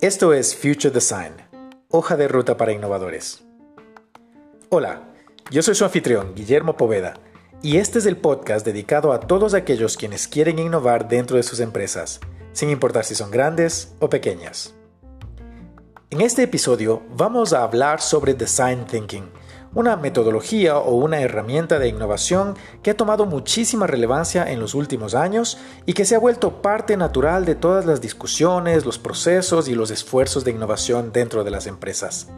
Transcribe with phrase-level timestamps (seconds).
[0.00, 1.32] Esto es Future Design,
[1.88, 3.42] hoja de ruta para innovadores.
[4.68, 5.02] Hola,
[5.50, 7.14] yo soy su anfitrión, Guillermo Poveda,
[7.62, 11.58] y este es el podcast dedicado a todos aquellos quienes quieren innovar dentro de sus
[11.58, 12.20] empresas,
[12.52, 14.72] sin importar si son grandes o pequeñas.
[16.10, 19.28] En este episodio vamos a hablar sobre Design Thinking,
[19.74, 25.14] una metodología o una herramienta de innovación que ha tomado muchísima relevancia en los últimos
[25.14, 29.74] años y que se ha vuelto parte natural de todas las discusiones, los procesos y
[29.74, 32.28] los esfuerzos de innovación dentro de las empresas.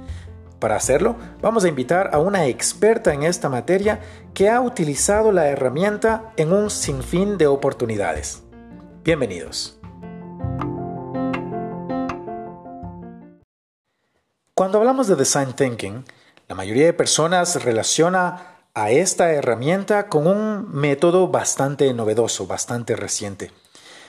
[0.59, 4.01] Para hacerlo, vamos a invitar a una experta en esta materia
[4.35, 8.43] que ha utilizado la herramienta en un sinfín de oportunidades.
[9.03, 9.79] Bienvenidos.
[14.55, 16.05] Cuando hablamos de Design Thinking,
[16.51, 23.53] la mayoría de personas relaciona a esta herramienta con un método bastante novedoso, bastante reciente.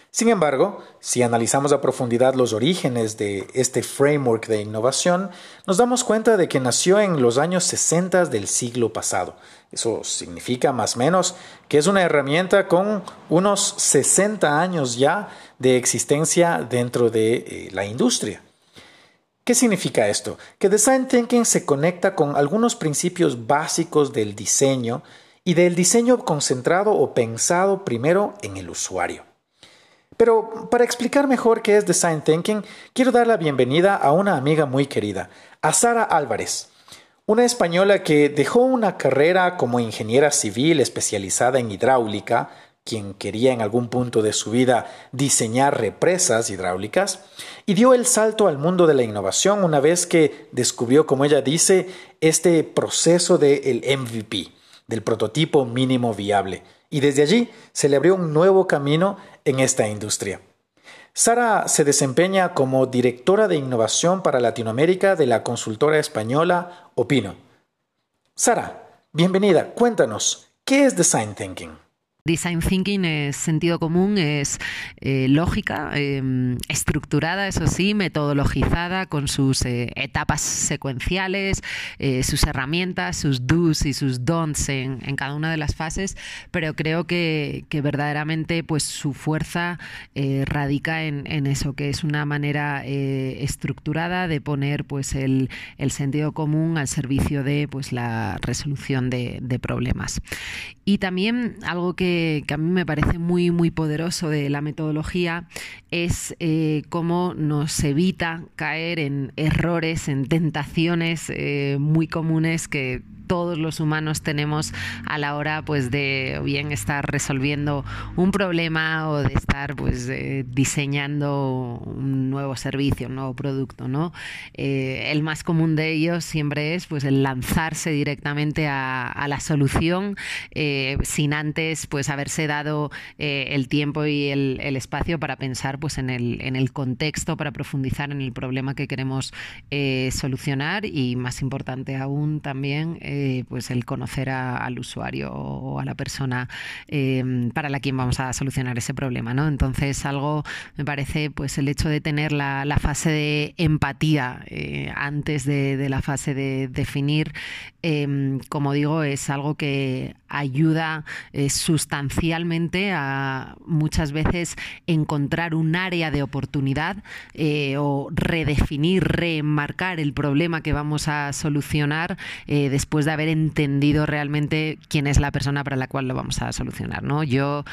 [0.09, 5.29] Sin embargo, si analizamos a profundidad los orígenes de este framework de innovación,
[5.67, 9.35] nos damos cuenta de que nació en los años 60 del siglo pasado.
[9.71, 11.35] Eso significa más o menos
[11.67, 17.85] que es una herramienta con unos 60 años ya de existencia dentro de eh, la
[17.85, 18.41] industria.
[19.43, 20.37] ¿Qué significa esto?
[20.59, 25.01] Que Design Thinking se conecta con algunos principios básicos del diseño
[25.43, 29.23] y del diseño concentrado o pensado primero en el usuario.
[30.15, 34.67] Pero para explicar mejor qué es Design Thinking, quiero dar la bienvenida a una amiga
[34.67, 35.31] muy querida,
[35.63, 36.69] a Sara Álvarez,
[37.25, 42.51] una española que dejó una carrera como ingeniera civil especializada en hidráulica,
[42.83, 47.21] quien quería en algún punto de su vida diseñar represas hidráulicas,
[47.65, 51.41] y dio el salto al mundo de la innovación una vez que descubrió, como ella
[51.41, 51.89] dice,
[52.21, 54.51] este proceso del MVP,
[54.87, 59.87] del prototipo mínimo viable, y desde allí se le abrió un nuevo camino en esta
[59.87, 60.41] industria.
[61.13, 67.35] Sara se desempeña como directora de innovación para Latinoamérica de la consultora española Opino.
[68.33, 71.80] Sara, bienvenida, cuéntanos, ¿qué es Design Thinking?
[72.23, 74.59] Design thinking es sentido común, es
[74.97, 81.63] eh, lógica, em, estructurada, eso sí, metodologizada con sus eh, etapas secuenciales,
[81.97, 86.15] eh, sus herramientas, sus do's y sus don'ts en, cada una de las fases,
[86.51, 89.79] pero creo que, verdaderamente pues, su fuerza
[90.45, 95.49] radica en, eso, que es una manera estructurada de poner pues, el,
[95.89, 100.21] sentido común al servicio de pues, la resolución de, de problemas.
[100.85, 105.47] Y también algo que que, a mí me parece muy, muy poderoso de la metodología
[105.91, 113.57] es eh, cómo nos evita caer en errores, en tentaciones eh, muy comunes que todos
[113.57, 114.73] los humanos tenemos
[115.05, 117.85] a la hora pues de bien estar resolviendo
[118.17, 124.11] un problema o de estar pues eh, diseñando un nuevo servicio, un nuevo producto, ¿no?
[124.53, 130.17] Eh, el más común de ellos siempre es pues el lanzarse directamente a, la solución
[130.53, 136.09] eh, sin antes pues haberse dado el tiempo y el, espacio para pensar pues en
[136.09, 139.33] el, en el contexto, para profundizar en el problema que queremos
[140.11, 145.93] solucionar y más importante aún también eh, pues el conocer al usuario o a la
[145.93, 146.49] persona
[146.87, 149.47] em, para la quien vamos a solucionar ese problema, ¿no?
[149.47, 150.43] Entonces algo
[150.75, 156.01] me parece pues el hecho de tener la, fase de empatía eh, antes de, la
[156.01, 157.31] fase de definir,
[157.83, 164.55] em, como digo, es algo que ayuda eh, sustancialmente a muchas veces
[164.87, 166.97] encontrar un área de oportunidad
[167.77, 175.07] o redefinir, reenmarcar el problema que vamos a solucionar después de haber entendido realmente quién
[175.07, 177.03] es la persona para la cual lo vamos a solucionar.
[177.03, 177.23] ¿no?
[177.23, 177.63] Yo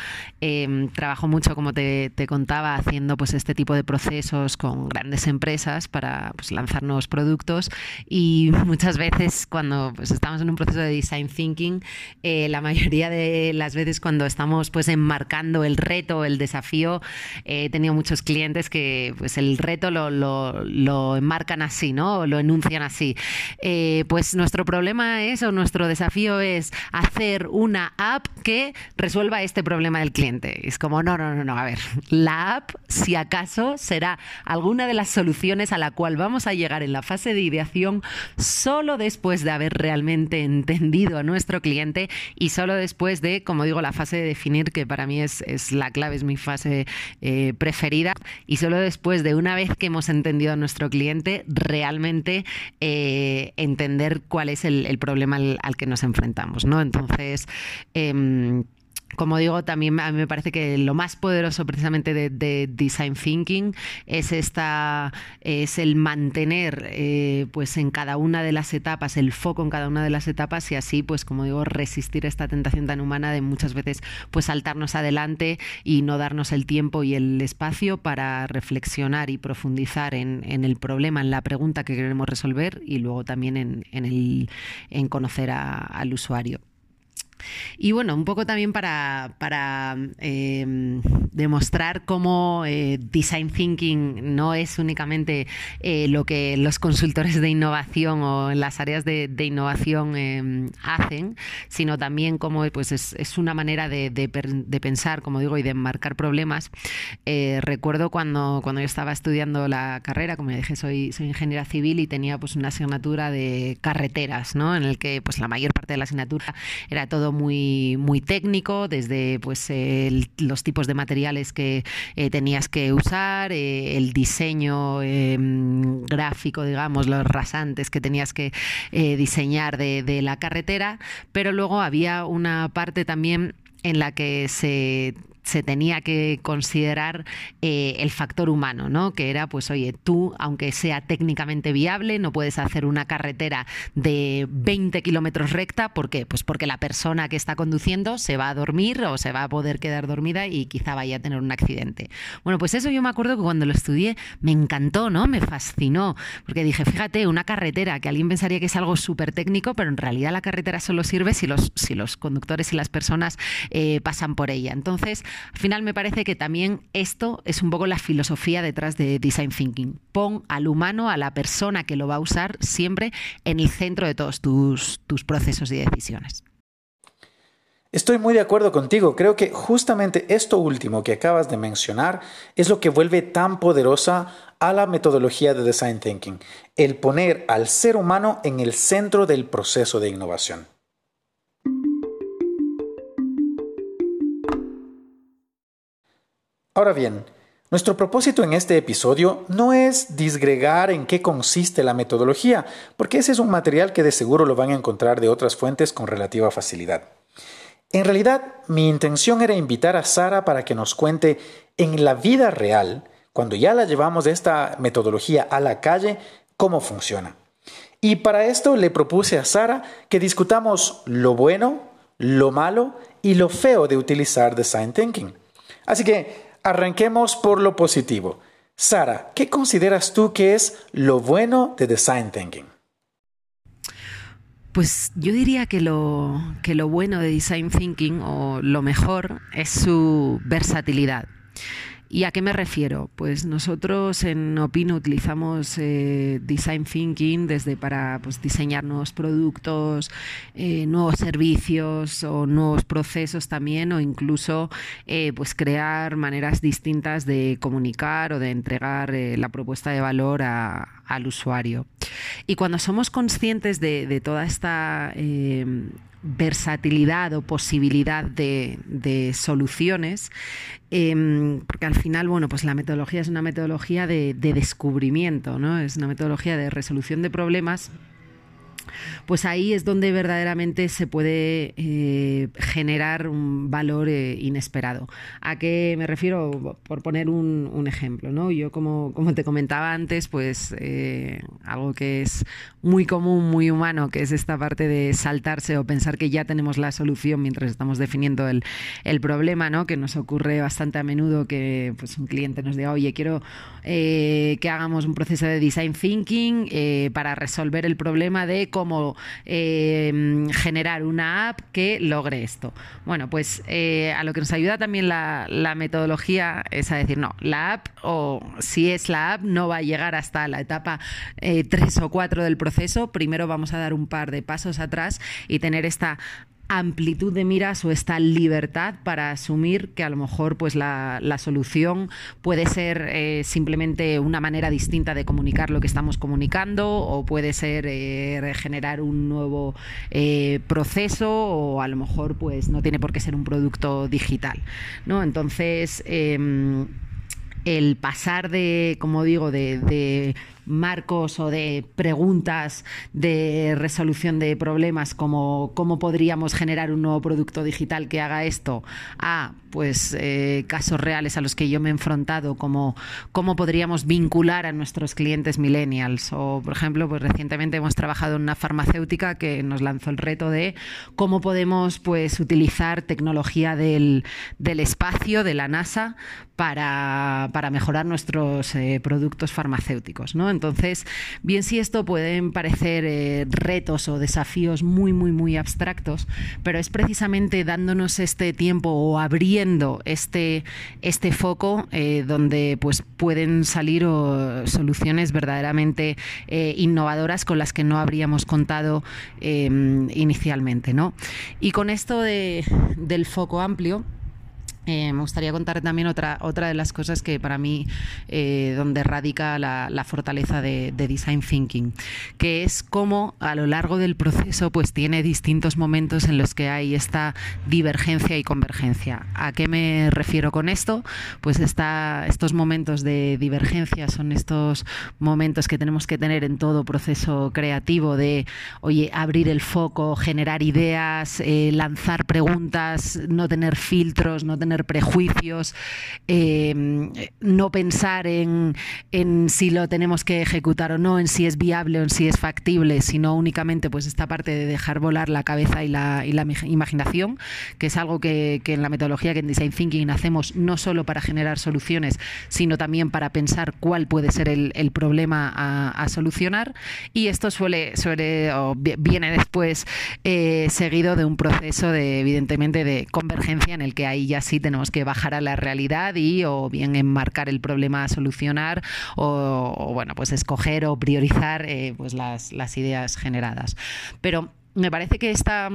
[0.40, 5.88] em, trabajo mucho, como te, contaba, haciendo pues este tipo de procesos con grandes empresas
[5.88, 7.70] para pues, lanzar nuevos productos
[8.08, 11.82] y muchas veces cuando pues, estamos en un proceso de design thinking,
[12.22, 17.00] eh, la mayoría de las veces cuando estamos pues enmarcando el reto, el desafío,
[17.44, 22.26] eh, he tenido muchos clientes que pues el reto lo, lo, enmarcan así, ¿no?
[22.26, 23.16] lo enuncian así.
[23.62, 29.62] Eh, pues nuestro problema es eso, nuestro desafío es hacer una app que resuelva este
[29.62, 30.66] problema del cliente.
[30.66, 31.78] Es como, no, no, no, no, a ver,
[32.08, 36.82] la app, si acaso, será alguna de las soluciones a la cual vamos a llegar
[36.82, 38.02] en la fase de ideación
[38.36, 43.80] solo después de haber realmente entendido a nuestro cliente y solo después de, como digo,
[43.82, 45.42] la fase de definir, que para mí es,
[45.72, 46.86] la clave, es mi fase
[47.20, 48.14] eh, preferida,
[48.46, 52.44] y solo después de una vez que hemos entendido a nuestro cliente, realmente
[52.80, 56.80] eh, entender cuál es el, el problema al, que nos enfrentamos, ¿no?
[56.80, 57.46] Entonces,
[57.94, 58.64] em,
[59.16, 63.74] como digo, también a mí me parece que lo más poderoso precisamente de, design thinking
[64.06, 69.62] es esta es el mantener eh, pues en cada una de las etapas el foco
[69.62, 73.00] en cada una de las etapas y así pues como digo resistir esta tentación tan
[73.00, 77.98] humana de muchas veces pues saltarnos adelante y no darnos el tiempo y el espacio
[77.98, 83.24] para reflexionar y profundizar en, el problema, en la pregunta que queremos resolver y luego
[83.24, 84.50] también en, el,
[84.90, 86.60] en conocer al usuario.
[87.76, 91.00] Y bueno, un poco también para, em,
[91.32, 95.46] demostrar cómo eh, design thinking no es únicamente
[95.80, 101.36] eh, lo que los consultores de innovación o en las áreas de, innovación em, hacen,
[101.68, 104.10] sino también cómo pues es, una manera de,
[104.80, 106.70] pensar, como digo, y de marcar problemas.
[107.24, 111.64] Eh, recuerdo cuando, cuando yo estaba estudiando la carrera, como ya dije, soy, soy ingeniera
[111.64, 114.76] civil y tenía pues una asignatura de carreteras, ¿no?
[114.76, 116.54] En el que pues la mayor parte de la asignatura
[116.90, 119.70] era todo muy, muy técnico, desde pues
[120.38, 121.84] los tipos de materiales que
[122.16, 128.52] eh, tenías que usar, eh, el diseño em, gráfico, digamos, los rasantes que tenías que
[128.92, 130.98] eh, diseñar de, de la carretera,
[131.32, 135.14] pero luego había una parte también en la que se
[135.48, 137.24] se tenía que considerar
[137.62, 139.12] eh, el factor humano, ¿no?
[139.12, 144.46] Que era, pues, oye, tú, aunque sea técnicamente viable, no puedes hacer una carretera de
[144.50, 145.94] 20 kilómetros recta.
[145.94, 146.26] ¿Por qué?
[146.26, 149.48] Pues porque la persona que está conduciendo se va a dormir o se va a
[149.48, 152.10] poder quedar dormida y quizá vaya a tener un accidente.
[152.44, 155.26] Bueno, pues eso yo me acuerdo que cuando lo estudié me encantó, ¿no?
[155.26, 156.14] Me fascinó,
[156.44, 159.96] porque dije, fíjate, una carretera que alguien pensaría que es algo súper técnico, pero en
[159.96, 163.38] realidad la carretera solo sirve si los, si los conductores y las personas
[163.70, 164.72] eh, pasan por ella.
[164.72, 169.18] Entonces, al final me parece que también esto es un poco la filosofía detrás de
[169.18, 170.00] Design Thinking.
[170.12, 173.12] Pon al humano, a la persona que lo va a usar siempre
[173.44, 176.44] en el centro de todos tus, tus procesos y decisiones.
[177.90, 179.16] Estoy muy de acuerdo contigo.
[179.16, 182.20] Creo que justamente esto último que acabas de mencionar
[182.54, 186.38] es lo que vuelve tan poderosa a la metodología de Design Thinking,
[186.76, 190.66] el poner al ser humano en el centro del proceso de innovación.
[196.78, 197.24] Ahora bien,
[197.72, 202.66] nuestro propósito en este episodio no es disgregar en qué consiste la metodología,
[202.96, 205.92] porque ese es un material que de seguro lo van a encontrar de otras fuentes
[205.92, 207.02] con relativa facilidad.
[207.90, 211.40] En realidad, mi intención era invitar a Sara para que nos cuente
[211.78, 213.02] en la vida real,
[213.32, 216.18] cuando ya la llevamos de esta metodología a la calle,
[216.56, 217.34] cómo funciona.
[218.00, 221.80] Y para esto le propuse a Sara que discutamos lo bueno,
[222.18, 225.34] lo malo y lo feo de utilizar Design Thinking.
[225.84, 228.40] Así que Arranquemos por lo positivo.
[228.76, 232.66] Sara, ¿qué consideras tú que es lo bueno de Design Thinking?
[234.72, 239.70] Pues yo diría que lo, que lo bueno de Design Thinking o lo mejor es
[239.70, 241.26] su versatilidad.
[242.10, 243.10] ¿Y a qué me refiero?
[243.16, 250.10] Pues nosotros en Opino utilizamos eh, Design Thinking desde para pues, diseñar nuevos productos,
[250.54, 254.70] eh, nuevos servicios o nuevos procesos también o incluso
[255.06, 261.26] eh, pues crear maneras distintas de comunicar o de entregar la propuesta de valor al
[261.26, 261.86] usuario.
[262.46, 265.12] Y cuando somos conscientes de, de toda esta
[266.22, 270.30] versatilidad o posibilidad de, soluciones,
[270.90, 275.78] em, porque al final, bueno, pues la metodología es una metodología de, de descubrimiento, ¿no?
[275.78, 277.90] Es una metodología de resolución de problemas
[279.26, 285.08] pues ahí es donde verdaderamente se puede eh, generar un valor eh, inesperado.
[285.40, 286.78] ¿A qué me refiero?
[286.82, 288.50] Por poner un, ejemplo, ¿no?
[288.50, 292.44] Yo, como, como, te comentaba antes, pues eh, algo que es
[292.82, 296.76] muy común, muy humano, que es esta parte de saltarse o pensar que ya tenemos
[296.76, 298.62] la solución mientras estamos definiendo el,
[299.20, 299.86] problema, ¿no?
[299.86, 303.42] Que nos ocurre bastante a menudo que pues, un cliente nos diga, oye, quiero
[303.82, 306.68] que hagamos un proceso de design thinking
[307.12, 312.72] para resolver el problema de cómo eh, generar una app que logre esto.
[313.04, 317.34] Bueno, pues eh, a lo que nos ayuda también la, metodología es a decir, no,
[317.40, 321.00] la app o si es la app no va a llegar hasta la etapa
[321.40, 323.10] 3 eh, o 4 del proceso.
[323.10, 326.20] Primero vamos a dar un par de pasos atrás y tener esta
[326.68, 332.10] amplitud de miras o esta libertad para asumir que a lo mejor pues la, solución
[332.42, 337.52] puede ser eh, simplemente una manera distinta de comunicar lo que estamos comunicando o puede
[337.52, 339.74] ser eh, generar un nuevo
[340.10, 344.60] eh, proceso o a lo mejor pues no tiene por qué ser un producto digital
[345.06, 345.22] ¿no?
[345.22, 346.86] entonces em,
[347.64, 350.34] el pasar de, como digo, de
[350.68, 357.64] marcos o de preguntas de resolución de problemas como cómo podríamos generar un nuevo producto
[357.64, 358.84] digital que haga esto
[359.18, 362.96] a pues eh, casos reales a los que yo me he enfrentado como
[363.32, 366.32] cómo podríamos vincular a nuestros clientes millennials.
[366.32, 370.50] O por ejemplo pues recientemente hemos trabajado en una farmacéutica que nos lanzó el reto
[370.50, 370.74] de
[371.16, 374.24] cómo podemos pues utilizar tecnología del,
[374.58, 376.16] del espacio de la NASA
[376.56, 380.50] para mejorar nuestros eh, productos farmacéuticos ¿no?
[380.50, 381.06] Entonces,
[381.42, 386.26] bien si esto pueden parecer eh, retos o desafíos muy, muy, muy abstractos,
[386.62, 390.64] pero es precisamente dándonos este tiempo o abriendo este,
[391.02, 394.02] este foco eh, donde pues, pueden salir
[394.64, 396.16] soluciones verdaderamente
[396.48, 399.02] innovadoras con las que no habríamos contado
[399.40, 400.94] inicialmente.
[400.94, 401.14] ¿no?
[401.60, 402.64] Y con esto de,
[402.96, 404.04] del foco amplio,
[404.88, 407.86] eh, me gustaría contar también otra, otra de las cosas que para mí,
[408.28, 411.92] eh, donde radica la, fortaleza de, Design Thinking,
[412.38, 416.70] que es cómo a lo largo del proceso pues tiene distintos momentos en los que
[416.70, 417.34] hay esta
[417.66, 419.26] divergencia y convergencia.
[419.34, 421.04] ¿A qué me refiero con esto?
[421.42, 424.86] Pues está, estos momentos de divergencia son estos
[425.18, 428.46] momentos que tenemos que tener en todo proceso creativo de,
[428.80, 435.74] oye, abrir el foco, generar ideas, eh, lanzar preguntas, no tener filtros, no tener prejuicios,
[436.26, 438.74] em, no pensar en,
[439.48, 442.38] si lo tenemos que ejecutar o no, en si es viable o en si es
[442.38, 446.24] factible, sino únicamente pues esta parte de dejar volar la cabeza y la,
[446.64, 447.38] imaginación,
[447.78, 451.20] que es algo que, en la metodología que en Design Thinking hacemos no solo para
[451.20, 452.18] generar soluciones,
[452.48, 456.74] sino también para pensar cuál puede ser el, problema a, solucionar.
[457.12, 457.92] Y esto suele,
[458.98, 459.86] viene después
[460.24, 464.60] eh, seguido de un proceso de, evidentemente, de convergencia en el que ahí ya sí
[464.60, 468.82] tenemos que bajar a la realidad y o bien enmarcar el problema a solucionar
[469.16, 473.76] o, bueno, pues escoger o priorizar eh, pues las ideas generadas.
[474.20, 475.70] Pero me parece que esta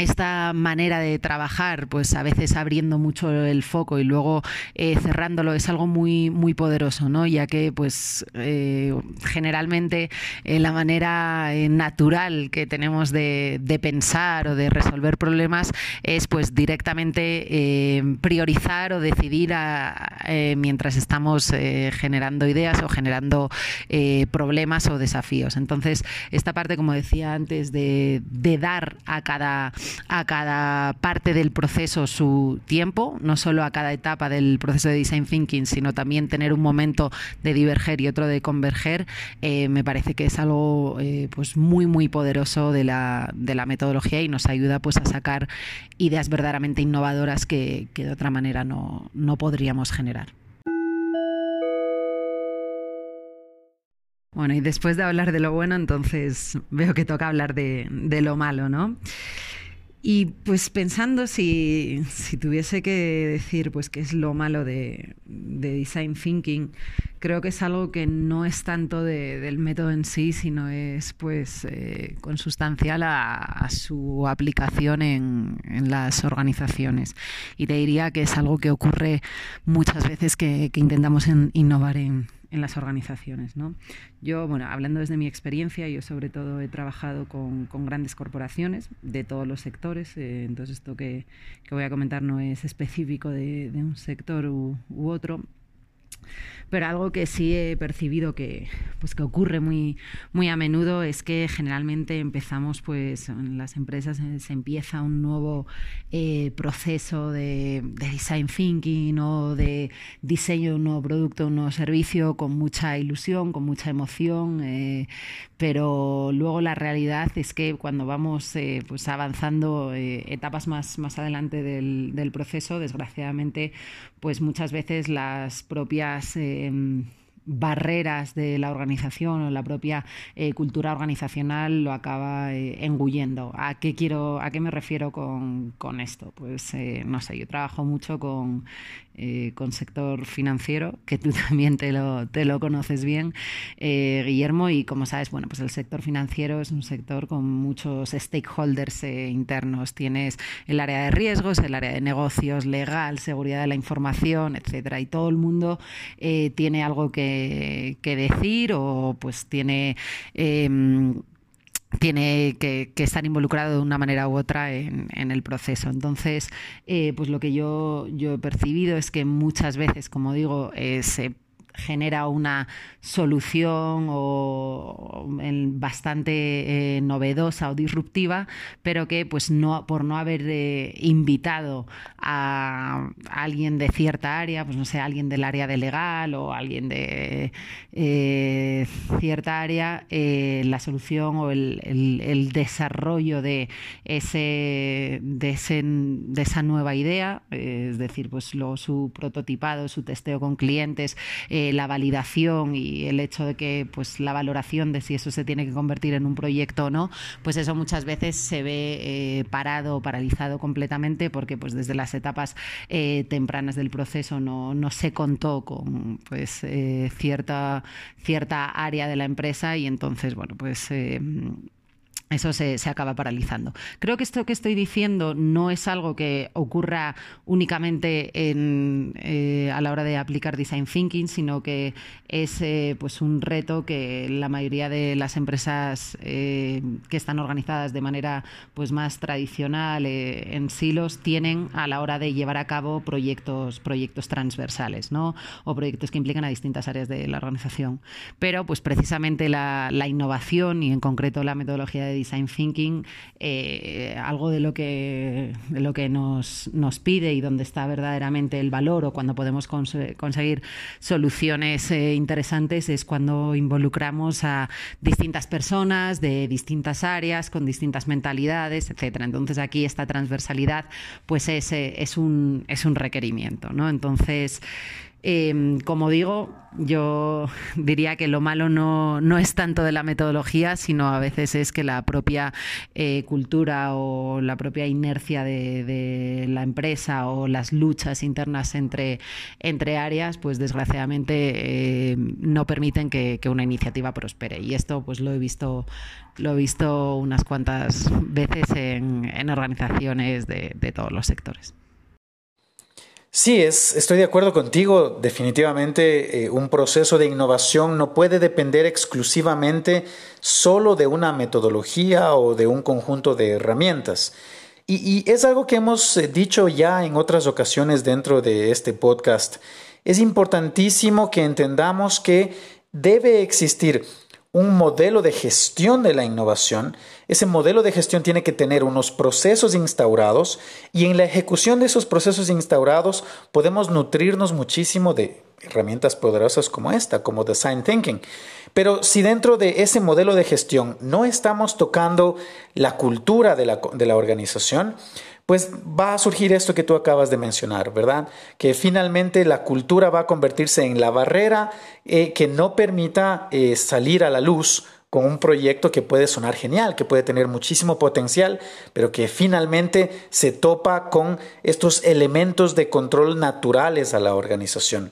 [0.00, 4.42] esta manera de trabajar, pues a veces abriendo mucho el foco y luego
[4.74, 7.26] eh, cerrándolo es algo muy muy poderoso, ¿no?
[7.26, 10.10] Ya que pues eh, generalmente
[10.44, 18.02] eh, la manera natural que tenemos de, pensar o de resolver problemas es pues directamente
[18.20, 19.54] priorizar o decidir
[20.56, 21.50] mientras estamos
[21.92, 23.48] generando ideas o generando
[24.30, 25.56] problemas o desafíos.
[25.56, 28.22] Entonces esta parte, como decía antes, de
[28.60, 29.72] dar a cada
[30.08, 34.96] a cada parte del proceso su tiempo, no solo a cada etapa del proceso de
[34.96, 37.10] design thinking, sino también tener un momento
[37.42, 39.06] de diverger y otro de converger,
[39.42, 43.66] eh, me parece que es algo eh, pues muy muy poderoso de la, de la
[43.66, 45.48] metodología y nos ayuda pues a sacar
[45.98, 50.28] ideas verdaderamente innovadoras que, de otra manera no, podríamos generar.
[54.32, 58.20] Bueno, y después de hablar de lo bueno, entonces veo que toca hablar de, de
[58.22, 58.96] lo malo, ¿no?
[60.02, 62.02] Y pues pensando si,
[62.40, 66.72] tuviese que decir pues qué es lo malo de, design thinking,
[67.18, 71.66] creo que es algo que no es tanto del método en sí, sino es pues
[71.66, 75.58] eh, consustancial a, su aplicación en,
[75.90, 77.14] las organizaciones.
[77.58, 79.20] Y te diría que es algo que ocurre
[79.66, 83.56] muchas veces que intentamos innovar en, en las organizaciones.
[83.56, 83.74] ¿no?
[84.20, 89.24] Yo, bueno, hablando desde mi experiencia, yo sobre todo he trabajado con, grandes corporaciones de
[89.24, 91.26] todos los sectores, eh, entonces esto que,
[91.70, 94.76] voy a comentar no es específico de, un sector u
[95.08, 95.42] otro,
[96.70, 98.68] pero algo que sí he percibido que,
[99.00, 99.96] pues que ocurre muy,
[100.32, 105.20] muy a menudo es que generalmente empezamos, pues en las empresas eh, se empieza un
[105.20, 105.66] nuevo
[106.12, 109.90] eh, proceso de, design thinking o de
[110.22, 115.08] diseño de un nuevo producto, un nuevo servicio con mucha ilusión, con mucha emoción, eh,
[115.56, 118.54] pero luego la realidad es que cuando vamos
[118.86, 123.72] pues avanzando etapas más, más adelante del, del proceso, desgraciadamente,
[124.20, 127.04] pues muchas veces las propias Em,
[127.46, 130.04] barreras de la organización o la propia
[130.36, 133.52] eh, cultura organizacional lo acaba eh, engullendo.
[133.54, 136.32] ¿A qué quiero, a qué me refiero con, esto?
[136.34, 138.64] Pues eh, no sé, yo trabajo mucho con
[139.22, 143.34] eh, con sector financiero, que tú también te lo, te lo conoces bien,
[143.76, 148.12] eh, Guillermo, y como sabes, bueno, pues el sector financiero es un sector con muchos
[148.12, 149.92] stakeholders eh, internos.
[149.92, 155.00] Tienes el área de riesgos, el área de negocios, legal, seguridad de la información, etcétera,
[155.00, 155.78] y todo el mundo
[156.18, 159.96] tiene algo que, que, decir o pues tiene
[161.98, 165.90] tiene que, estar involucrado de una manera u otra en, el proceso.
[165.90, 166.48] Entonces,
[166.86, 171.34] eh, pues lo que yo, he percibido es que muchas veces, como digo, eh, se
[171.74, 172.68] genera una
[173.00, 175.26] solución o,
[175.72, 178.48] bastante eh, novedosa o disruptiva,
[178.82, 181.86] pero que pues no por no haber eh, invitado
[182.18, 186.88] a, alguien de cierta área, pues no sé, alguien del área de legal o alguien
[186.88, 187.52] de
[187.92, 188.86] eh,
[189.18, 193.68] cierta área, la solución o el, desarrollo de
[194.04, 201.16] ese, de esa nueva idea, es decir, pues luego su prototipado, su testeo con clientes,
[201.72, 205.66] la validación y el hecho de que pues la valoración de si eso se tiene
[205.66, 207.10] que convertir en un proyecto o no,
[207.42, 212.56] pues eso muchas veces se ve eh, parado paralizado completamente porque pues desde las etapas
[212.88, 217.84] eh, tempranas del proceso no, no, se contó con pues eh, cierta,
[218.18, 220.90] cierta área de la empresa y entonces bueno pues
[222.30, 223.72] eso se, acaba paralizando.
[223.98, 229.90] Creo que esto que estoy diciendo no es algo que ocurra únicamente eh, a la
[229.90, 231.92] hora de aplicar design thinking, sino que
[232.28, 237.92] es eh, pues un reto que la mayoría de las empresas eh, que están organizadas
[237.92, 238.44] de manera
[238.74, 244.28] pues más tradicional en silos tienen a la hora de llevar a cabo proyectos, proyectos
[244.28, 245.34] transversales, ¿no?
[245.64, 248.00] O proyectos que implican a distintas áreas de la organización.
[248.38, 253.04] Pero pues precisamente la, la innovación y en concreto la metodología de design thinking,
[253.38, 258.70] eh, algo de lo que, lo que nos, nos, pide y donde está verdaderamente el
[258.70, 260.62] valor o cuando podemos conseguir
[260.98, 264.68] soluciones eh, interesantes es cuando involucramos a
[265.00, 269.24] distintas personas de distintas áreas, con distintas mentalidades, etcétera.
[269.24, 270.84] Entonces aquí esta transversalidad
[271.26, 273.70] pues es, eh, es, un, es un requerimiento.
[273.72, 273.88] ¿no?
[273.88, 274.60] Entonces,
[275.22, 277.46] Em, como digo, yo
[277.76, 281.72] diría que lo malo no, no, es tanto de la metodología, sino a veces es
[281.72, 282.54] que la propia
[282.94, 289.20] eh, cultura o la propia inercia de, la empresa o las luchas internas entre,
[289.58, 294.60] entre áreas, pues desgraciadamente eh, no permiten que, una iniciativa prospere.
[294.60, 295.84] Y esto pues lo he visto,
[296.36, 301.74] lo he visto unas cuantas veces en, en organizaciones de todos los sectores.
[303.32, 305.18] Sí, es, estoy de acuerdo contigo.
[305.22, 310.04] Definitivamente eh, un proceso de innovación no puede depender exclusivamente
[310.40, 314.32] solo de una metodología o de un conjunto de herramientas.
[314.88, 318.92] Y, y es algo que hemos eh, dicho ya en otras ocasiones dentro de este
[318.92, 319.58] podcast.
[320.04, 322.56] Es importantísimo que entendamos que
[322.90, 324.04] debe existir
[324.52, 326.96] un modelo de gestión de la innovación,
[327.28, 330.58] ese modelo de gestión tiene que tener unos procesos instaurados
[330.92, 336.90] y en la ejecución de esos procesos instaurados podemos nutrirnos muchísimo de herramientas poderosas como
[336.90, 338.20] esta, como Design Thinking.
[338.72, 342.36] Pero si dentro de ese modelo de gestión no estamos tocando
[342.74, 344.96] la cultura de la, de la organización,
[345.50, 348.28] pues va a surgir esto que tú acabas de mencionar, ¿verdad?
[348.56, 351.72] Que finalmente la cultura va a convertirse en la barrera
[352.04, 356.54] eh, que no permita eh, salir a la luz con un proyecto que puede sonar
[356.54, 358.60] genial, que puede tener muchísimo potencial,
[358.92, 365.10] pero que finalmente se topa con estos elementos de control naturales a la organización.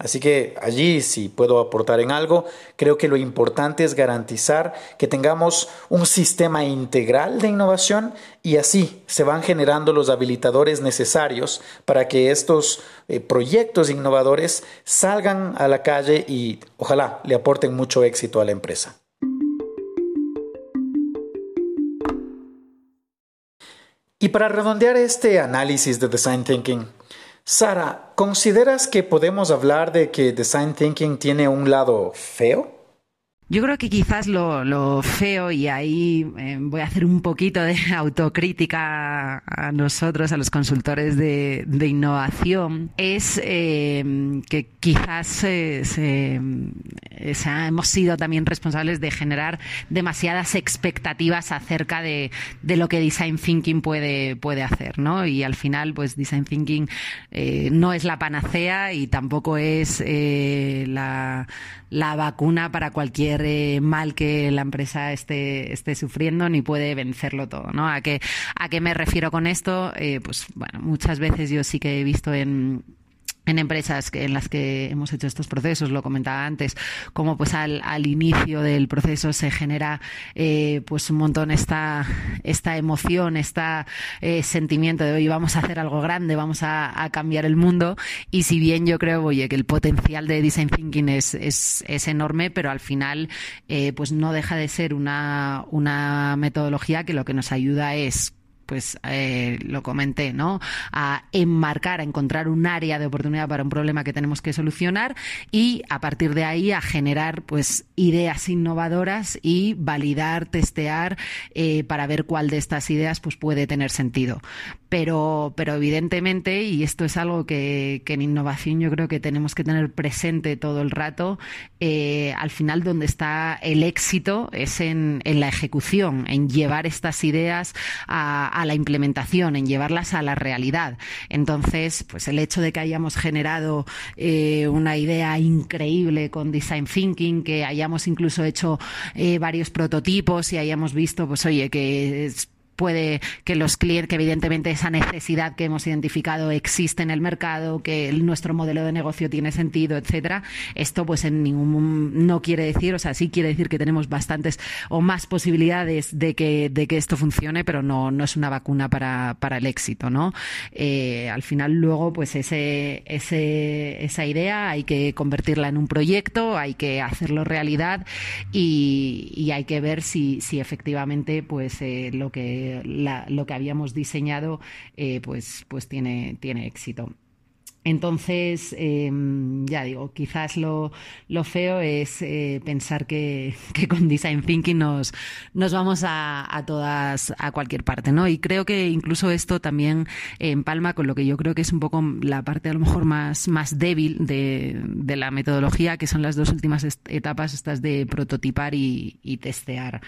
[0.00, 5.06] Así que allí, si puedo aportar en algo, creo que lo importante es garantizar que
[5.06, 12.08] tengamos un sistema integral de innovación y así se van generando los habilitadores necesarios para
[12.08, 18.40] que estos eh, proyectos innovadores salgan a la calle y ojalá le aporten mucho éxito
[18.40, 18.96] a la empresa.
[24.18, 26.86] Y para redondear este análisis de Design Thinking,
[27.44, 32.79] Sara, ¿consideras que podemos hablar de que Design Thinking tiene un lado feo?
[33.52, 37.76] Yo creo que quizás lo, feo, y ahí eh, voy a hacer un poquito de
[37.96, 44.04] autocrítica a nosotros, a los consultores de, innovación, es eh,
[44.48, 45.88] que quizás hemos
[47.88, 49.58] sido también responsables de generar
[49.88, 52.30] demasiadas expectativas acerca de,
[52.62, 55.26] lo que Design Thinking puede, puede hacer, ¿no?
[55.26, 56.88] Y al final, pues Design Thinking
[57.32, 61.48] eh, no es la panacea y tampoco es la
[61.90, 67.48] la vacuna para cualquier eh, mal que la empresa esté, esté sufriendo ni puede vencerlo
[67.48, 67.88] todo, ¿no?
[67.88, 68.20] ¿A qué,
[68.54, 69.92] a qué me refiero con esto?
[69.96, 72.84] Eh, pues bueno, muchas veces yo sí que he visto en
[73.50, 76.76] en empresas en las que hemos hecho estos procesos, lo comentaba antes,
[77.12, 80.00] como pues al, inicio del proceso se genera
[80.34, 82.06] eh, pues un montón esta,
[82.42, 83.60] esta emoción, este
[84.42, 87.96] sentimiento de hoy vamos a hacer algo grande, vamos a, cambiar el mundo
[88.30, 92.08] y si bien yo creo, oye, que el potencial de design thinking es, es, es
[92.08, 93.28] enorme, pero al final
[93.68, 98.34] eh, pues no deja de ser una, una metodología que lo que nos ayuda es
[98.70, 100.60] pues eh, lo comenté, ¿no?
[100.92, 105.16] A enmarcar, a encontrar un área de oportunidad para un problema que tenemos que solucionar
[105.50, 111.18] y a partir de ahí a generar pues ideas innovadoras y validar, testear
[111.52, 114.40] eh, para ver cuál de estas ideas pues puede tener sentido.
[114.90, 119.64] Pero, pero evidentemente, y esto es algo que, en innovación yo creo que tenemos que
[119.64, 121.38] tener presente todo el rato,
[121.78, 127.24] eh, al final donde está el éxito es en, en la ejecución, en llevar estas
[127.24, 127.72] ideas
[128.06, 130.98] a a la implementación, en llevarlas a la realidad.
[131.28, 137.42] Entonces, pues el hecho de que hayamos generado eh, una idea increíble con design thinking,
[137.42, 138.78] que hayamos incluso hecho
[139.14, 142.48] eh, varios prototipos y hayamos visto, pues oye, que es
[142.80, 147.82] puede que los clientes, que evidentemente esa necesidad que hemos identificado existe en el mercado,
[147.82, 150.44] que nuestro modelo de negocio tiene sentido, etcétera.
[150.74, 154.58] Esto, pues, en ningún no quiere decir, o sea, sí quiere decir que tenemos bastantes
[154.88, 158.88] o más posibilidades de que, de que esto funcione, pero no, no es una vacuna
[158.88, 160.32] para, para el éxito, ¿no?
[160.72, 166.72] Eh, al final, luego, pues, ese, esa idea hay que convertirla en un proyecto, hay
[166.72, 168.06] que hacerlo realidad
[168.52, 173.94] y, y hay que ver si, si efectivamente, pues, eh, lo que lo que habíamos
[173.94, 174.60] diseñado
[174.96, 177.12] eh, pues, pues tiene, tiene éxito.
[177.82, 180.92] Entonces, em, ya digo, quizás lo,
[181.44, 183.54] feo es eh, pensar que,
[183.88, 185.14] con Design Thinking nos,
[185.54, 188.28] nos vamos a, todas, a cualquier parte, ¿no?
[188.28, 190.06] Y creo que incluso esto también
[190.38, 193.06] empalma con lo que yo creo que es un poco la parte a lo mejor
[193.06, 198.74] más, más débil de, la metodología, que son las dos últimas etapas, estas de prototipar
[198.74, 200.02] y testear.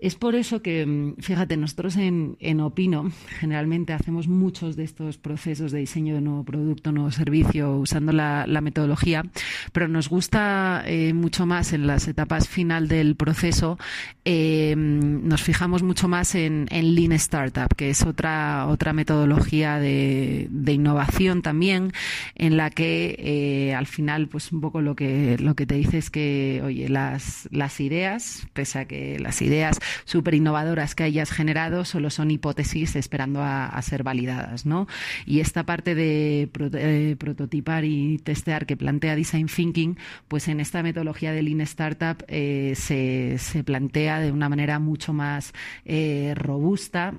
[0.00, 5.72] Es por eso que, mm, fíjate, nosotros en, Opino generalmente hacemos muchos de estos procesos
[5.72, 9.24] de diseño de nuevo producto, nuevo servicio, usando la, metodología,
[9.72, 13.78] pero nos gusta eh, mucho más en las etapas final del proceso,
[14.24, 21.42] eh, nos fijamos mucho más en, Lean Startup, que es otra, otra metodología de, innovación
[21.42, 21.92] también,
[22.34, 25.98] en la que eh, al final, pues un poco lo que, lo que te dice
[25.98, 31.30] es que, oye, las, las ideas, pese a que las ideas súper innovadoras que hayas
[31.30, 34.86] generado solo son hipótesis esperando a, ser validadas, ¿no?
[35.26, 40.82] Y esta parte de eh, prototipar y testear que plantea Design Thinking, pues en esta
[40.82, 45.52] metodología de Lean Startup eh, se, plantea de una manera mucho más
[45.84, 47.14] eh, robusta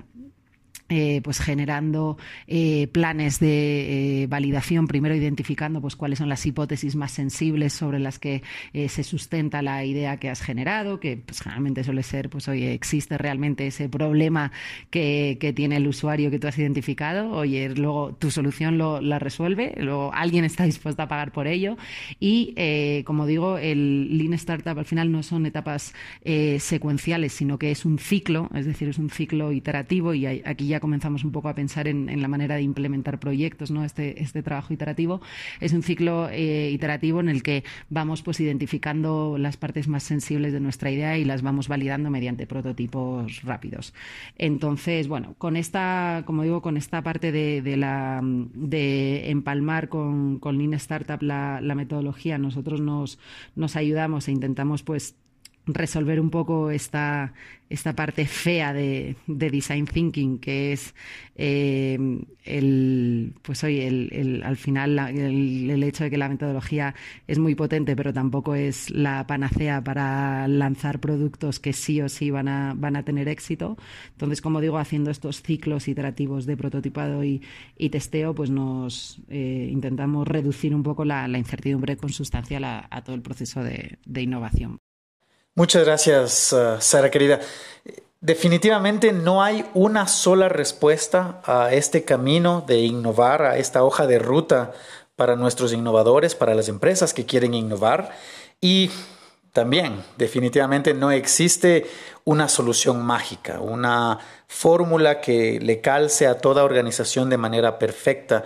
[0.88, 6.94] eh, pues generando eh, planes de eh, validación, primero identificando pues cuáles son las hipótesis
[6.94, 11.82] más sensibles sobre las que se sustenta la idea que has generado, que pues generalmente
[11.82, 14.52] suele ser, pues oye, existe realmente ese problema
[14.90, 19.74] que, tiene el usuario que tú has identificado, oye, luego tu solución lo, la resuelve,
[19.78, 21.76] luego alguien está dispuesto a pagar por ello.
[22.20, 22.54] Y,
[23.04, 25.94] como digo, el Lean Startup al final no son etapas
[26.58, 30.75] secuenciales, sino que es un ciclo, es decir, es un ciclo iterativo y aquí ya
[30.80, 33.84] comenzamos un poco a pensar en, la manera de implementar proyectos, ¿no?
[33.84, 35.20] Este, este trabajo iterativo
[35.60, 40.52] es un ciclo eh, iterativo en el que vamos pues identificando las partes más sensibles
[40.52, 43.94] de nuestra idea y las vamos validando mediante prototipos rápidos.
[44.38, 50.58] Entonces, bueno, con esta, como digo, con esta parte de, la de empalmar con, con
[50.58, 53.18] Lean Startup la, la metodología, nosotros nos,
[53.54, 55.16] nos ayudamos e intentamos pues
[55.66, 57.32] resolver un poco esta,
[57.68, 60.94] esta parte fea de, design thinking, que es
[61.34, 61.98] eh,
[62.44, 66.94] el, pues hoy el, al final el, hecho de que la metodología
[67.26, 72.30] es muy potente, pero tampoco es la panacea para lanzar productos que sí o sí
[72.30, 73.76] van a, van a tener éxito.
[74.12, 77.42] Entonces, como digo, haciendo estos ciclos iterativos de prototipado y,
[77.90, 83.22] testeo, pues nos eh, intentamos reducir un poco la, incertidumbre consustancial a, a todo el
[83.22, 84.78] proceso de innovación.
[85.58, 87.40] Muchas gracias, uh, Sara querida.
[88.20, 94.18] Definitivamente no hay una sola respuesta a este camino de innovar, a esta hoja de
[94.18, 94.74] ruta
[95.16, 98.10] para nuestros innovadores, para las empresas que quieren innovar.
[98.60, 98.90] Y
[99.54, 101.86] también, definitivamente no existe
[102.24, 108.44] una solución mágica, una fórmula que le calce a toda organización de manera perfecta.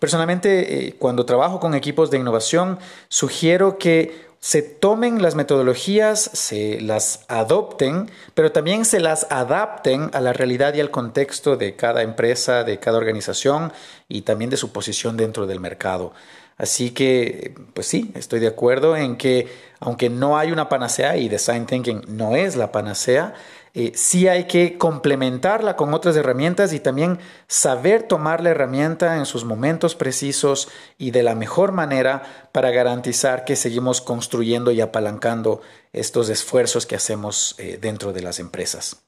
[0.00, 6.80] Personalmente, eh, cuando trabajo con equipos de innovación, sugiero que se tomen las metodologías, se
[6.80, 12.00] las adopten, pero también se las adapten a la realidad y al contexto de cada
[12.00, 13.74] empresa, de cada organización
[14.08, 16.14] y también de su posición dentro del mercado.
[16.56, 21.28] Así que, pues sí, estoy de acuerdo en que aunque no hay una panacea y
[21.28, 23.34] Design Thinking no es la panacea,
[23.72, 29.26] eh, sí hay que complementarla con otras herramientas y también saber tomar la herramienta en
[29.26, 35.60] sus momentos precisos y de la mejor manera para garantizar que seguimos construyendo y apalancando
[35.92, 39.04] estos esfuerzos que hacemos eh, dentro de las empresas.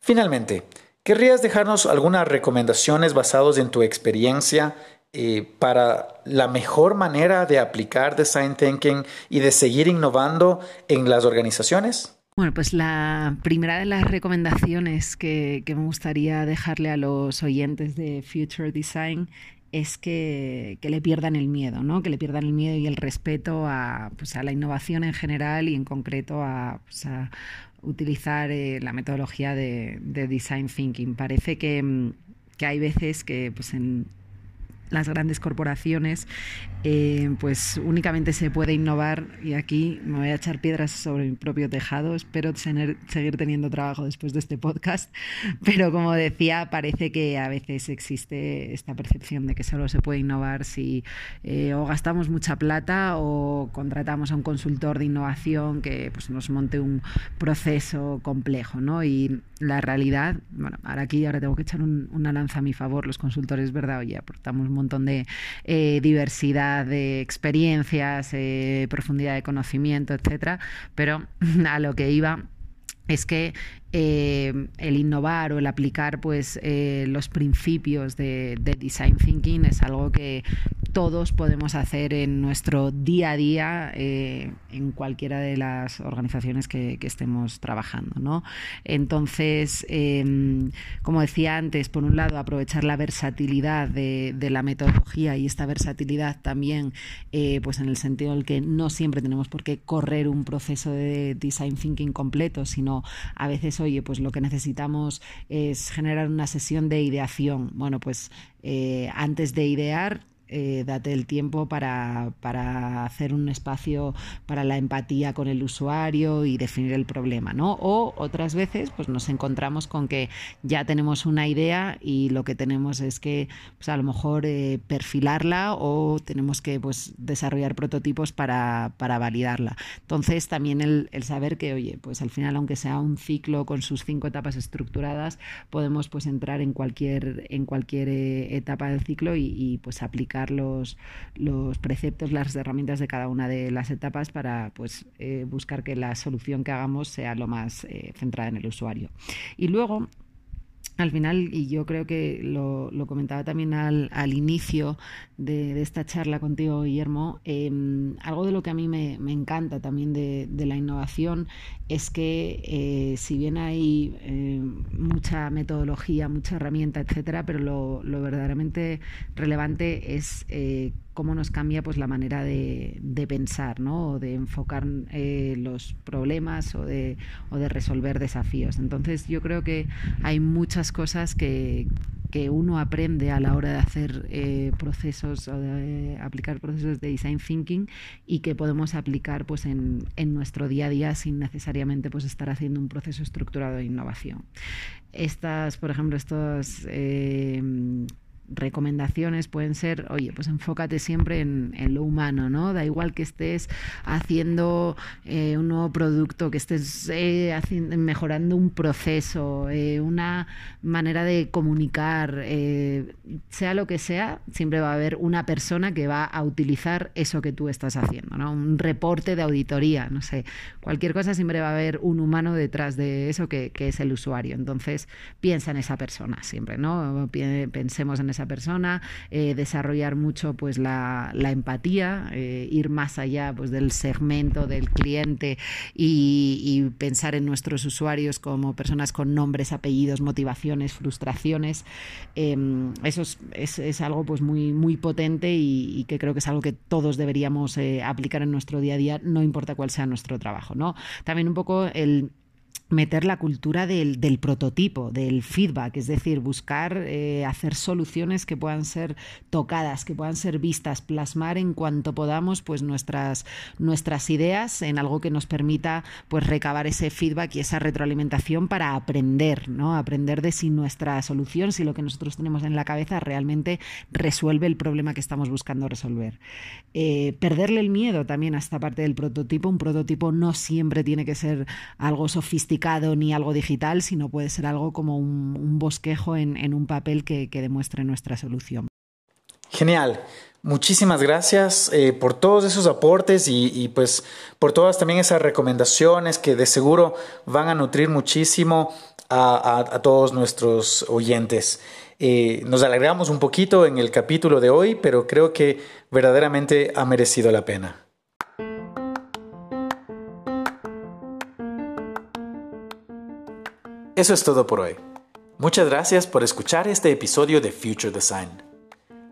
[0.00, 0.62] Finalmente,
[1.02, 4.76] ¿querrías dejarnos algunas recomendaciones basadas en tu experiencia
[5.14, 11.24] eh, para la mejor manera de aplicar design thinking y de seguir innovando en las
[11.24, 12.15] organizaciones?
[12.38, 18.22] Bueno, pues la primera de las recomendaciones que, me gustaría dejarle a los oyentes de
[18.22, 19.30] Future Design
[19.72, 22.02] es que, le pierdan el miedo, ¿no?
[22.02, 25.70] que le pierdan el miedo y el respeto a, pues, a la innovación en general
[25.70, 27.08] y en concreto a, pues,
[27.80, 31.14] utilizar eh, la metodología de, design thinking.
[31.14, 32.12] Parece que,
[32.58, 34.08] que hay veces que pues, en,
[34.90, 36.26] las grandes corporaciones,
[36.84, 41.36] eh, pues únicamente se puede innovar y aquí me voy a echar piedras sobre mi
[41.36, 42.14] propio tejado.
[42.14, 45.12] Espero seguir teniendo trabajo después de este podcast,
[45.64, 50.20] pero como decía, parece que a veces existe esta percepción de que solo se puede
[50.20, 51.04] innovar si
[51.42, 56.50] eh, o gastamos mucha plata o contratamos a un consultor de innovación que pues, nos
[56.50, 57.02] monte un
[57.38, 59.02] proceso complejo, ¿no?
[59.02, 63.06] Y la realidad, bueno, ahora aquí ahora tengo que echar una lanza a mi favor,
[63.06, 64.00] los consultores, ¿verdad?
[64.00, 65.26] Oye, aportamos montón de
[65.64, 70.60] eh, diversidad de experiencias, eh, profundidad de conocimiento, etcétera,
[70.94, 71.26] pero
[71.68, 72.44] a lo que iba
[73.08, 73.54] es que
[73.92, 80.42] eh, el innovar o el aplicar pues, los principios de, design thinking es algo que
[80.96, 86.96] todos podemos hacer en nuestro día a día eh, en cualquiera de las organizaciones que,
[87.02, 88.18] estemos trabajando.
[88.18, 88.42] ¿no?
[88.82, 90.70] Entonces, em,
[91.02, 96.40] como decía antes, por un lado, aprovechar la versatilidad de, la metodología y esta versatilidad
[96.40, 96.94] también
[97.62, 100.92] pues en el sentido en el que no siempre tenemos por qué correr un proceso
[100.92, 103.02] de design thinking completo, sino
[103.34, 107.72] a veces oye, pues lo que necesitamos es generar una sesión de ideación.
[107.74, 108.30] Bueno, pues
[108.62, 112.32] eh, antes de idear, eh, date el tiempo para,
[113.04, 114.14] hacer un espacio
[114.46, 117.72] para la empatía con el usuario y definir el problema, ¿no?
[117.80, 120.28] O otras veces, pues nos encontramos con que
[120.62, 124.78] ya tenemos una idea y lo que tenemos es que, pues a lo mejor eh,
[124.86, 129.76] perfilarla o tenemos que, pues, desarrollar prototipos para, validarla.
[130.02, 134.04] Entonces, también el, saber que, oye, pues al final, aunque sea un ciclo con sus
[134.04, 135.38] cinco etapas estructuradas,
[135.70, 140.35] podemos, pues, entrar en cualquier, en cualquier eh, etapa del ciclo y, y pues aplicar
[140.44, 140.98] los,
[141.34, 145.96] los preceptos, las herramientas de cada una de las etapas para pues, eh, buscar que
[145.96, 149.08] la solución que hagamos sea lo más eh, centrada en el usuario.
[149.56, 150.08] Y luego,
[150.96, 154.96] al final, y yo creo que lo, comentaba también al, inicio
[155.36, 160.12] de, esta charla contigo, Guillermo, em, algo de lo que a mí me, encanta también
[160.12, 161.48] de, la innovación
[161.88, 164.60] es que eh, si bien hay eh,
[164.92, 169.00] mucha metodología, mucha herramienta, etcétera, pero lo, verdaderamente
[169.36, 174.12] relevante es eh, cómo nos cambia pues la manera de, pensar, ¿no?
[174.12, 177.16] O de enfocar los problemas o de,
[177.50, 178.78] o de resolver desafíos.
[178.78, 179.86] Entonces yo creo que
[180.22, 181.86] hay muchas cosas que,
[182.50, 187.38] uno aprende a la hora de hacer eh, procesos o de aplicar procesos de design
[187.38, 187.88] thinking
[188.26, 192.80] y que podemos aplicar pues en, nuestro día a día sin necesariamente pues estar haciendo
[192.80, 194.44] un proceso estructurado de innovación.
[195.12, 197.62] Estas, por ejemplo, estos eh,
[198.48, 202.72] recomendaciones pueden ser, oye, pues enfócate siempre en, lo humano, ¿no?
[202.72, 203.68] Da igual que estés
[204.04, 210.46] haciendo eh, un nuevo producto, que estés eh, mejorando un proceso, eh, una
[210.82, 212.44] manera de comunicar,
[213.48, 217.40] sea lo que sea, siempre va a haber una persona que va a utilizar eso
[217.40, 218.52] que tú estás haciendo, ¿no?
[218.52, 220.44] Un reporte de auditoría, no sé,
[220.80, 224.12] cualquier cosa siempre va a haber un humano detrás de eso que, que es el
[224.12, 224.54] usuario.
[224.54, 225.08] Entonces,
[225.40, 227.28] piensa en esa persona siempre, ¿no?
[227.72, 233.54] Pensemos en esa esa persona, eh, desarrollar mucho pues la, empatía, eh, ir más allá
[233.56, 235.58] pues del segmento del cliente
[235.94, 241.84] y, pensar en nuestros usuarios como personas con nombres, apellidos, motivaciones, frustraciones.
[242.34, 243.22] Em, eso
[243.52, 247.76] es, algo pues muy, muy potente y, que creo que es algo que todos deberíamos
[247.78, 250.74] eh, aplicar en nuestro día a día, no importa cuál sea nuestro trabajo.
[250.74, 250.94] ¿no?
[251.24, 252.30] También un poco el
[252.88, 258.84] meter la cultura del, prototipo, del feedback, es decir, buscar eh, hacer soluciones que puedan
[258.84, 259.16] ser
[259.50, 263.44] tocadas, que puedan ser vistas, plasmar en cuanto podamos pues nuestras,
[263.78, 268.94] nuestras ideas en algo que nos permita pues recabar ese feedback y esa retroalimentación para
[268.94, 269.96] aprender, ¿no?
[269.96, 273.80] Aprender de si nuestra solución, si lo que nosotros tenemos en la cabeza realmente
[274.12, 276.38] resuelve el problema que estamos buscando resolver.
[276.94, 279.68] Eh, perderle el miedo también a esta parte del prototipo.
[279.68, 281.66] Un prototipo no siempre tiene que ser
[281.98, 282.65] algo sofisticado
[283.16, 288.04] ni algo digital, sino puede ser algo como un, bosquejo en, un papel que, demuestre
[288.04, 288.88] nuestra solución.
[289.70, 290.20] Genial.
[290.62, 294.24] Muchísimas gracias eh, por todos esos aportes y, pues
[294.58, 298.92] por todas también esas recomendaciones que de seguro van a nutrir muchísimo
[299.28, 301.80] a, todos nuestros oyentes.
[302.18, 307.04] Eh, nos alegramos un poquito en el capítulo de hoy, pero creo que verdaderamente ha
[307.04, 308.05] merecido la pena.
[314.16, 314.96] Eso es todo por hoy.
[315.58, 318.48] Muchas gracias por escuchar este episodio de Future Design.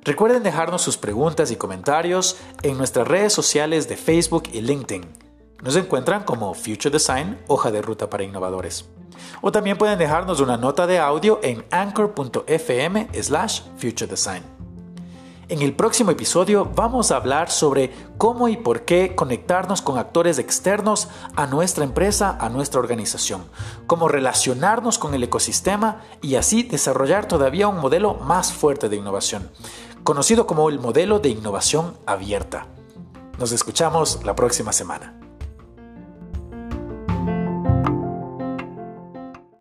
[0.03, 5.11] Recuerden dejarnos sus preguntas y comentarios en nuestras redes sociales de Facebook y LinkedIn.
[5.63, 8.85] Nos encuentran como Future Design, hoja de ruta para innovadores.
[9.41, 14.54] O también pueden dejarnos una nota de audio en anchor.fm slash Future Design.
[15.49, 20.39] En el próximo episodio vamos a hablar sobre cómo y por qué conectarnos con actores
[20.39, 23.45] externos a nuestra empresa, a nuestra organización,
[23.87, 29.51] cómo relacionarnos con el ecosistema y así desarrollar todavía un modelo más fuerte de innovación,
[30.03, 32.67] conocido como el modelo de innovación abierta.
[33.39, 35.24] Nos escuchamos la próxima semana.